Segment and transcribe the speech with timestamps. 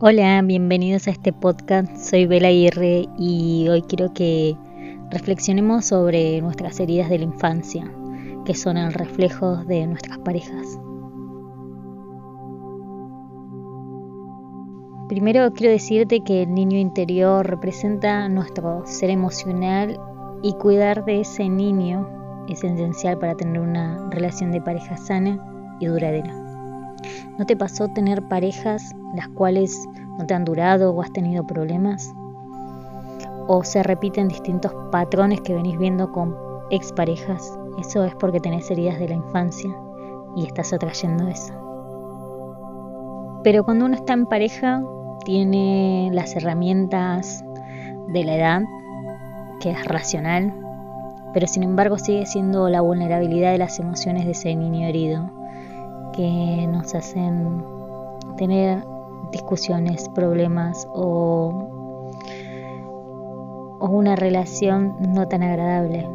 [0.00, 1.96] Hola, bienvenidos a este podcast.
[1.96, 4.56] Soy Bela Aguirre y hoy quiero que
[5.10, 7.90] reflexionemos sobre nuestras heridas de la infancia,
[8.44, 10.78] que son el reflejo de nuestras parejas.
[15.08, 19.98] Primero quiero decirte que el niño interior representa nuestro ser emocional
[20.44, 22.08] y cuidar de ese niño
[22.48, 26.47] es esencial para tener una relación de pareja sana y duradera.
[27.38, 29.86] ¿No te pasó tener parejas las cuales
[30.18, 32.12] no te han durado o has tenido problemas?
[33.46, 36.34] ¿O se repiten distintos patrones que venís viendo con
[36.70, 37.56] exparejas?
[37.78, 39.70] Eso es porque tenés heridas de la infancia
[40.36, 41.54] y estás atrayendo eso.
[43.44, 44.82] Pero cuando uno está en pareja,
[45.24, 47.44] tiene las herramientas
[48.08, 48.62] de la edad,
[49.60, 50.52] que es racional,
[51.32, 55.30] pero sin embargo sigue siendo la vulnerabilidad de las emociones de ese niño herido
[56.18, 57.64] que nos hacen
[58.36, 58.84] tener
[59.30, 61.70] discusiones, problemas o,
[63.80, 66.08] una relación no tan agradable.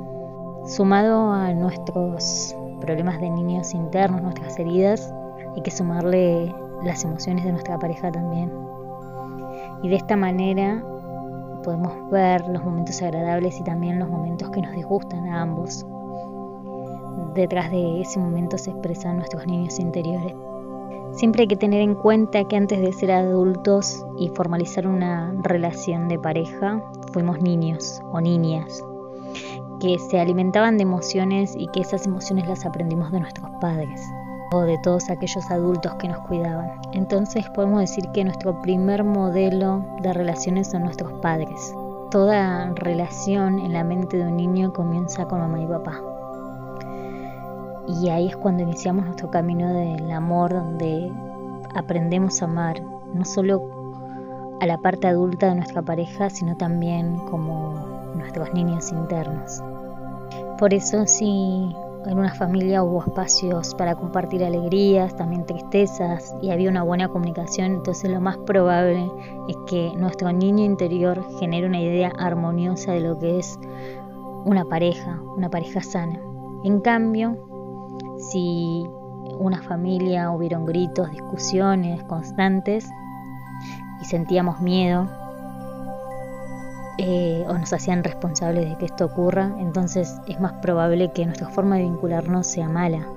[0.66, 5.14] Sumado a nuestros problemas de niños internos, nuestras heridas,
[5.56, 8.52] hay que sumarle las emociones de nuestra pareja también.
[9.84, 10.84] Y de esta manera
[11.64, 15.86] podemos ver los momentos agradables y también los momentos que nos disgustan a ambos
[17.34, 20.34] detrás de ese momento se expresan nuestros niños interiores.
[21.14, 26.08] Siempre hay que tener en cuenta que antes de ser adultos y formalizar una relación
[26.08, 28.84] de pareja, fuimos niños o niñas,
[29.80, 34.02] que se alimentaban de emociones y que esas emociones las aprendimos de nuestros padres
[34.54, 36.72] o de todos aquellos adultos que nos cuidaban.
[36.94, 41.76] Entonces podemos decir que nuestro primer modelo de relaciones son nuestros padres.
[42.12, 46.13] Toda relación en la mente de un niño comienza con mamá y papá.
[47.88, 51.12] Y ahí es cuando iniciamos nuestro camino del amor, donde
[51.76, 52.82] aprendemos a amar,
[53.14, 57.74] no solo a la parte adulta de nuestra pareja, sino también como
[58.16, 59.62] nuestros niños internos.
[60.58, 66.70] Por eso si en una familia hubo espacios para compartir alegrías, también tristezas y había
[66.70, 69.10] una buena comunicación, entonces lo más probable
[69.48, 73.60] es que nuestro niño interior genere una idea armoniosa de lo que es
[74.46, 76.20] una pareja, una pareja sana.
[76.64, 77.38] En cambio,
[78.32, 78.86] si
[79.40, 82.90] una familia hubieron gritos, discusiones constantes
[84.02, 85.08] y sentíamos miedo
[86.98, 91.50] eh, o nos hacían responsables de que esto ocurra, entonces es más probable que nuestra
[91.50, 93.08] forma de vincularnos sea mala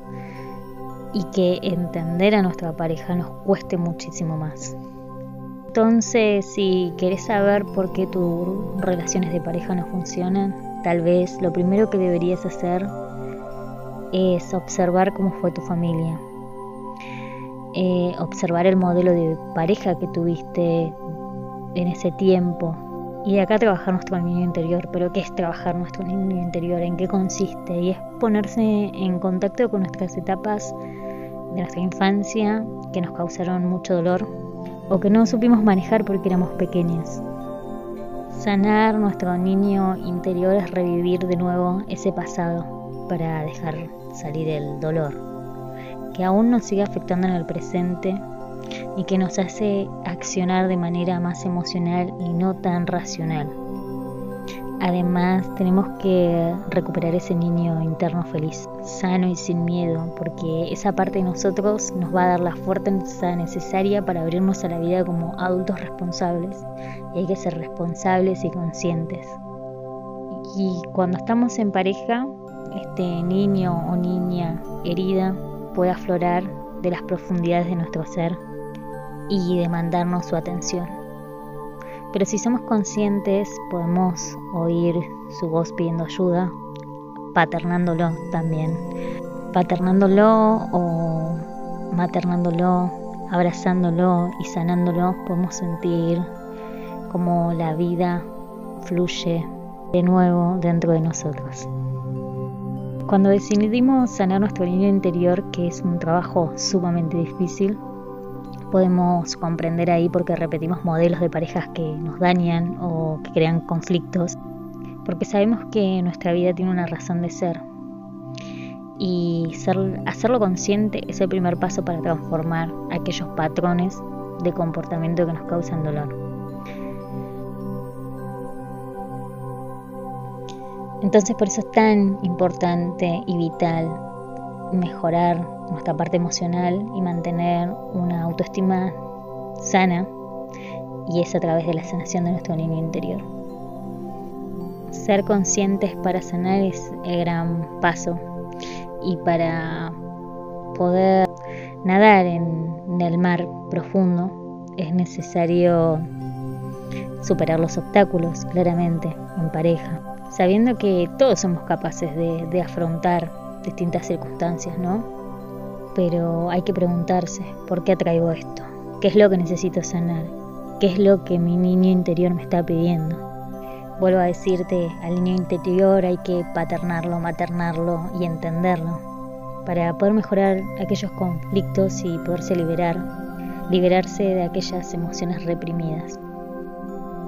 [1.13, 4.77] y que entender a nuestra pareja nos cueste muchísimo más.
[5.67, 11.53] Entonces, si querés saber por qué tus relaciones de pareja no funcionan, tal vez lo
[11.53, 12.87] primero que deberías hacer
[14.13, 16.19] es observar cómo fue tu familia,
[17.75, 20.93] eh, observar el modelo de pareja que tuviste
[21.75, 22.75] en ese tiempo.
[23.25, 26.81] Y acá trabajar nuestro niño interior, pero ¿qué es trabajar nuestro niño interior?
[26.81, 27.77] ¿En qué consiste?
[27.77, 30.73] Y es ponerse en contacto con nuestras etapas
[31.55, 34.27] de nuestra infancia que nos causaron mucho dolor
[34.89, 37.21] o que no supimos manejar porque éramos pequeños.
[38.31, 42.76] Sanar nuestro niño interior es revivir de nuevo ese pasado
[43.09, 43.75] para dejar
[44.15, 45.15] salir el dolor,
[46.15, 48.15] que aún nos sigue afectando en el presente
[48.97, 53.49] y que nos hace accionar de manera más emocional y no tan racional.
[54.81, 61.19] Además, tenemos que recuperar ese niño interno feliz, sano y sin miedo, porque esa parte
[61.19, 65.33] de nosotros nos va a dar la fuerza necesaria para abrirnos a la vida como
[65.41, 66.63] adultos responsables.
[67.15, 69.27] Y hay que ser responsables y conscientes.
[70.57, 72.27] Y cuando estamos en pareja,
[72.77, 75.35] este niño o niña herida
[75.75, 76.45] puede aflorar
[76.83, 78.37] de las profundidades de nuestro ser
[79.29, 80.87] y demandarnos su atención.
[82.13, 84.95] Pero si somos conscientes, podemos oír
[85.39, 86.51] su voz pidiendo ayuda,
[87.35, 88.75] paternándolo también.
[89.53, 91.37] Paternándolo o
[91.93, 92.91] maternándolo,
[93.31, 96.23] abrazándolo y sanándolo, podemos sentir
[97.11, 98.23] como la vida
[98.85, 99.45] fluye
[99.93, 101.69] de nuevo dentro de nosotros.
[103.07, 107.79] Cuando decidimos sanar nuestro niño interior, que es un trabajo sumamente difícil,
[108.73, 114.37] podemos comprender ahí porque repetimos modelos de parejas que nos dañan o que crean conflictos,
[115.05, 117.61] porque sabemos que nuestra vida tiene una razón de ser.
[118.99, 119.53] Y
[120.07, 124.03] hacerlo consciente es el primer paso para transformar aquellos patrones
[124.43, 126.26] de comportamiento que nos causan dolor.
[131.03, 133.89] Entonces por eso es tan importante y vital
[134.73, 135.41] mejorar
[135.71, 138.93] nuestra parte emocional y mantener una autoestima
[139.63, 140.07] sana
[141.09, 143.21] y es a través de la sanación de nuestro niño interior.
[144.91, 148.19] Ser conscientes para sanar es el gran paso
[149.03, 149.93] y para
[150.77, 151.29] poder
[151.85, 152.67] nadar en,
[153.01, 156.01] el mar profundo es necesario
[157.23, 163.31] superar los obstáculos claramente en pareja, sabiendo que todos somos capaces de, afrontar
[163.65, 165.03] distintas circunstancias, ¿no?
[165.95, 168.63] Pero hay que preguntarse, ¿por qué atraigo esto?
[169.01, 170.25] ¿Qué es lo que necesito sanar?
[170.79, 173.17] ¿Qué es lo que mi niño interior me está pidiendo?
[173.99, 179.01] Vuelvo a decirte, al niño interior hay que paternarlo, maternarlo y entenderlo
[179.65, 182.97] para poder mejorar aquellos conflictos y poderse liberar,
[183.71, 186.21] liberarse de aquellas emociones reprimidas.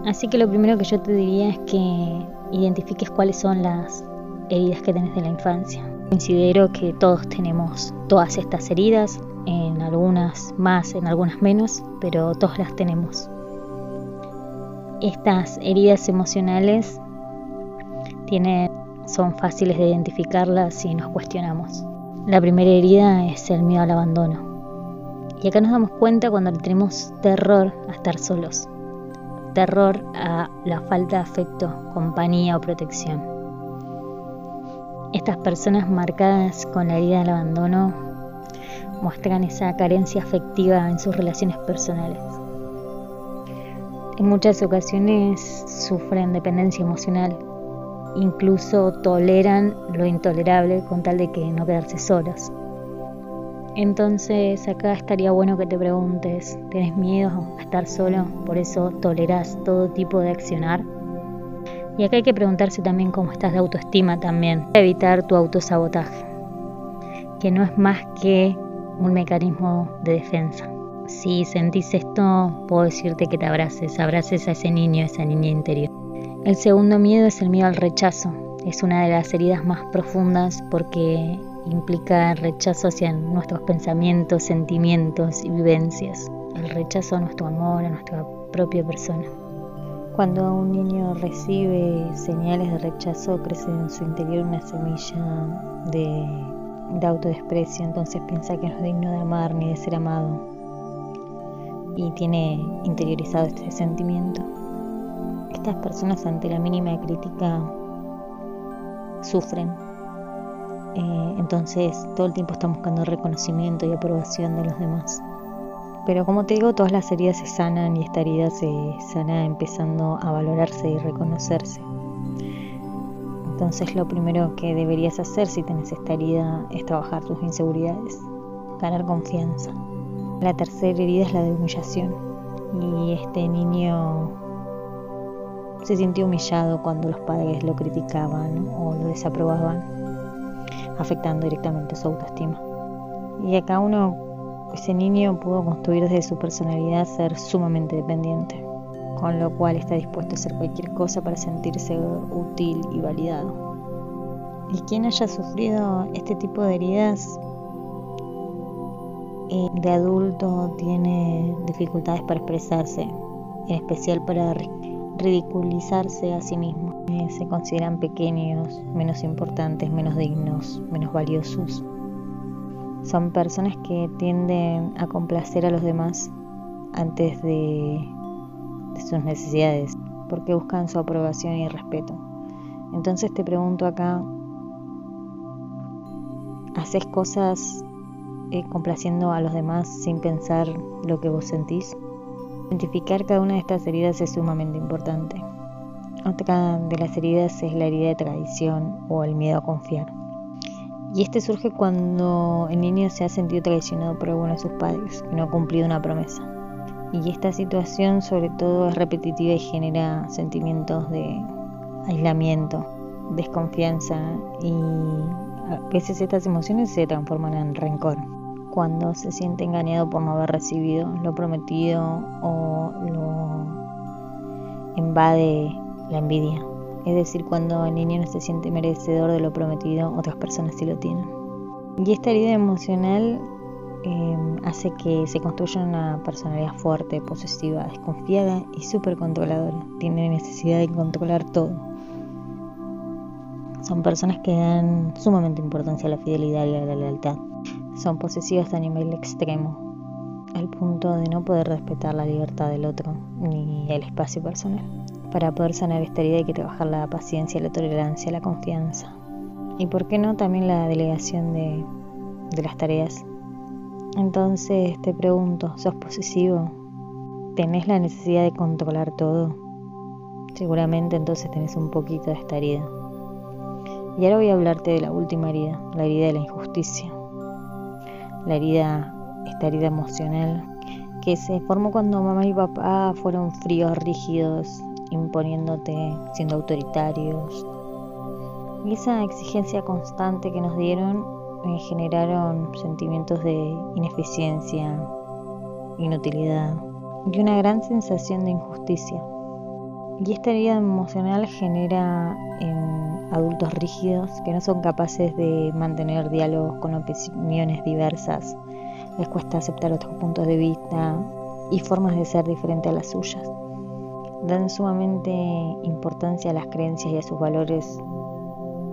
[0.07, 2.23] Así que lo primero que yo te diría es que
[2.53, 4.05] identifiques cuáles son las
[4.51, 5.83] heridas que tenés de la infancia.
[6.11, 12.59] Considero que todos tenemos todas estas heridas, en algunas más, en algunas menos, pero todas
[12.59, 13.29] las tenemos.
[15.01, 17.01] Estas heridas emocionales
[19.07, 21.85] son fáciles de identificarlas si nos cuestionamos.
[22.27, 25.31] La primera herida es el miedo al abandono.
[25.43, 28.69] Y acá nos damos cuenta cuando tenemos terror a estar solos,
[29.59, 33.23] terror a la falta de afecto, compañía o protección.
[35.13, 37.93] Estas personas marcadas con la herida del abandono
[39.03, 42.23] muestran esa carencia afectiva en sus relaciones personales
[44.19, 47.39] en muchas ocasiones sufren dependencia emocional,
[48.17, 52.51] incluso toleran lo intolerable con tal de que no quedarse solos.
[53.79, 58.27] Entonces acá estaría bueno que te preguntes, ¿tenés miedo a estar solo?
[58.45, 60.83] ¿Por eso tolerás todo tipo de accionar?
[61.97, 66.27] Y acá hay que preguntarse también cómo estás de autoestima también, evitar tu autosabotaje,
[67.39, 68.57] que no es más que
[68.99, 70.69] un mecanismo de defensa
[71.07, 75.49] si sentís esto, puedo decirte que te abraces, abraces a ese niño, a esa niña
[75.49, 75.91] interior.
[76.45, 78.33] El segundo miedo es el miedo al rechazo.
[78.67, 81.39] Es una de las heridas más profundas porque
[81.71, 86.31] implica rechazo hacia nuestros pensamientos, sentimientos y vivencias.
[86.55, 89.25] El rechazo a nuestro amor, a nuestra propia persona.
[90.17, 97.07] Cuando un niño recibe señales de rechazo, crece en su interior una semilla de, de
[97.07, 100.59] autodesprecio, entonces piensa que no es digno de amar ni de ser amado
[101.97, 102.55] y tiene
[102.85, 104.41] interiorizado este sentimiento.
[105.53, 107.61] Estas personas ante la mínima crítica
[109.23, 109.88] sufren.
[110.95, 115.23] Eh, entonces todo el tiempo están buscando reconocimiento y aprobación de los demás.
[116.07, 118.73] Pero como te digo, todas las heridas se sanan y esta herida se
[119.13, 121.83] sana empezando a valorarse y reconocerse.
[123.51, 128.19] Entonces lo primero que deberías hacer si tienes esta herida es trabajar tus inseguridades,
[128.81, 129.73] ganar confianza.
[130.41, 132.15] La tercera herida es la de humillación.
[132.81, 134.31] Y este niño
[135.83, 140.08] se sintió humillado cuando los padres lo criticaban o lo desaprobaban,
[140.99, 142.61] afectando directamente su autoestima.
[143.43, 144.17] Y acá uno,
[144.75, 148.65] ese niño pudo construir desde su personalidad ser sumamente dependiente,
[149.17, 153.69] con lo cual está dispuesto a hacer cualquier cosa para sentirse útil y validado.
[154.73, 157.39] Y quien haya sufrido este tipo de heridas
[159.75, 164.53] de adulto tiene dificultades para expresarse, en especial para
[165.19, 167.05] ridiculizarse a sí mismo.
[167.09, 171.85] Eh, se consideran pequeños, menos importantes, menos dignos, menos valiosos.
[173.03, 176.31] Son personas que tienden a complacer a los demás
[176.95, 178.01] antes de,
[178.95, 179.97] de sus necesidades,
[180.29, 182.19] porque buscan su aprobación y respeto.
[182.93, 184.23] Entonces te pregunto acá,
[186.77, 187.85] ¿haces cosas
[188.51, 190.69] eh, complaciendo a los demás sin pensar
[191.07, 191.95] lo que vos sentís.
[192.69, 195.43] Identificar cada una de estas heridas es sumamente importante.
[196.27, 200.13] Otra de las heridas es la herida de traición o el miedo a confiar.
[201.15, 205.25] Y este surge cuando el niño se ha sentido traicionado por alguno de sus padres
[205.33, 206.43] y no ha cumplido una promesa.
[207.15, 211.43] Y esta situación sobre todo es repetitiva y genera sentimientos de
[212.07, 212.85] aislamiento,
[213.31, 214.21] desconfianza
[214.61, 218.19] y a veces estas emociones se transforman en rencor
[218.71, 223.67] cuando se siente engañado por no haber recibido lo prometido o lo
[224.97, 225.75] invade
[226.11, 226.65] la envidia.
[227.05, 230.85] Es decir, cuando el niño no se siente merecedor de lo prometido, otras personas sí
[230.85, 231.25] lo tienen.
[232.05, 233.41] Y esta herida emocional
[234.05, 239.79] em, hace que se construya una personalidad fuerte, posesiva, desconfiada y súper controladora.
[239.99, 241.71] Tiene necesidad de controlar todo.
[243.83, 247.37] Son personas que dan sumamente importancia a la fidelidad y a la lealtad
[247.99, 249.87] son posesivas a nivel extremo.
[250.55, 254.85] al punto de no poder respetar la libertad del otro ni el espacio personal.
[255.31, 259.13] Para poder sanar esta herida hay que trabajar la paciencia, la tolerancia, la confianza.
[259.79, 261.85] Y por qué no también la delegación de,
[262.63, 263.25] las tareas.
[264.17, 267.53] Entonces te pregunto, ¿sos posesivo?
[267.57, 269.55] ¿Tenés la necesidad de controlar todo?
[270.55, 272.89] Seguramente entonces tenés un poquito de esta herida.
[274.19, 277.18] Y ahora voy a hablarte de la última herida, la herida de la injusticia.
[278.49, 279.15] La herida,
[279.45, 280.65] esta herida emocional
[281.21, 285.95] que se formó cuando mamá y papá fueron fríos, rígidos, imponiéndote,
[286.33, 287.67] siendo autoritarios.
[288.87, 291.27] Y esa exigencia constante que nos dieron
[291.67, 293.53] me generaron sentimientos de
[293.97, 294.99] ineficiencia,
[295.99, 296.75] inutilidad
[297.31, 299.23] y una gran sensación de injusticia.
[300.25, 306.79] Y esta herida emocional genera en adultos rígidos que no son capaces de mantener diálogos
[306.81, 308.57] con opiniones diversas,
[309.19, 311.17] les cuesta aceptar otros puntos de vista
[311.71, 313.51] y formas de ser diferentes a las suyas.
[314.45, 315.31] Dan sumamente
[315.83, 317.99] importancia a las creencias y a sus valores,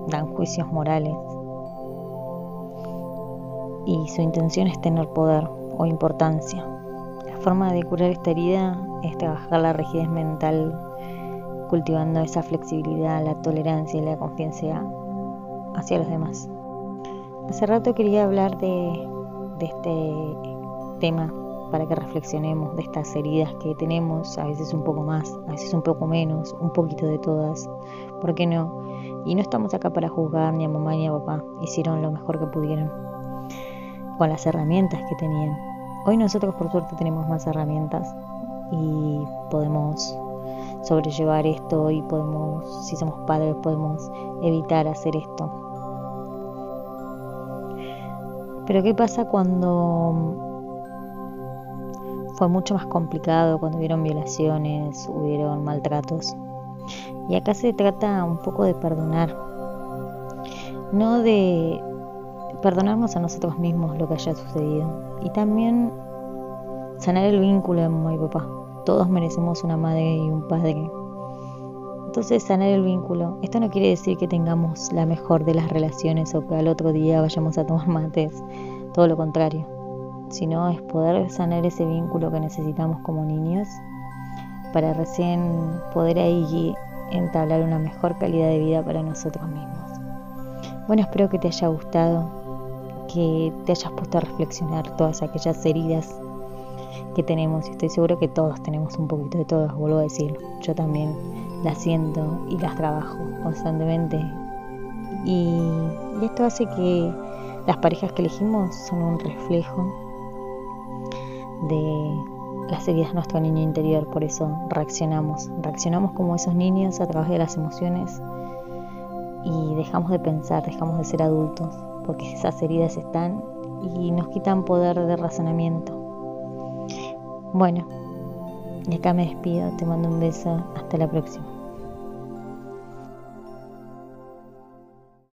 [0.07, 1.15] dan juicios morales.
[3.85, 6.65] Y su intención es tener poder o importancia.
[7.25, 10.73] La forma de curar esta herida es trabajar la rigidez mental
[11.67, 14.83] cultivando esa flexibilidad, la tolerancia y la confianza
[15.75, 16.49] hacia los demás.
[17.49, 19.07] Hace rato quería hablar de,
[19.59, 20.37] este
[20.99, 21.31] tema
[21.71, 25.73] para que reflexionemos de estas heridas que tenemos, a veces un poco más, a veces
[25.73, 27.69] un poco menos, un poquito de todas,
[28.21, 28.83] ¿por qué no?
[29.25, 32.39] Y no estamos acá para juzgar ni a mamá ni a papá, hicieron lo mejor
[32.39, 32.91] que pudieron,
[34.17, 35.57] con las herramientas que tenían.
[36.05, 38.15] Hoy nosotros por suerte tenemos más herramientas
[38.71, 39.19] y
[39.49, 40.17] podemos
[40.85, 44.09] sobrellevar esto y podemos, si somos padres, podemos
[44.43, 45.51] evitar hacer esto.
[48.67, 50.15] Pero ¿qué pasa cuando
[52.35, 56.35] fue mucho más complicado, cuando hubieron violaciones, hubieron maltratos?
[57.29, 59.35] Y acá se trata un poco de perdonar,
[60.91, 61.81] no de
[62.61, 64.87] perdonarnos a nosotros mismos lo que haya sucedido
[65.21, 65.91] y también
[66.97, 68.47] sanar el vínculo de mamá y papá
[68.85, 70.89] todos merecemos una madre y un padre.
[72.05, 73.39] Entonces, sanar el vínculo.
[73.41, 76.93] Esto no quiere decir que tengamos la mejor de las relaciones o que al otro
[76.93, 78.41] día vayamos a tomar mates,
[78.93, 79.67] todo lo contrario,
[80.29, 83.67] sino es poder sanar ese vínculo que necesitamos como niños
[84.71, 85.41] para recién
[85.93, 86.73] poder ahí
[87.11, 89.75] entablar una mejor calidad de vida para nosotros mismos.
[90.87, 92.29] Bueno, espero que te haya gustado,
[93.13, 96.15] que te hayas puesto a reflexionar todas aquellas heridas
[97.15, 100.39] que tenemos y estoy seguro que todos tenemos un poquito de todas, vuelvo a decirlo.
[100.61, 101.15] Yo también
[101.63, 104.19] las siento y las trabajo constantemente.
[105.25, 105.59] Y,
[106.21, 107.11] esto hace que
[107.67, 109.85] las parejas que elegimos son un reflejo
[111.67, 115.49] de las heridas de nuestro niño interior, por eso reaccionamos.
[115.61, 118.21] Reaccionamos como esos niños a través de las emociones
[119.43, 121.75] y dejamos de pensar, dejamos de ser adultos,
[122.05, 123.43] porque esas heridas están
[123.81, 126.04] y nos quitan poder de razonamiento.
[127.57, 127.87] Bueno,
[128.85, 131.54] y acá me despido, te mando un beso, hasta la próxima.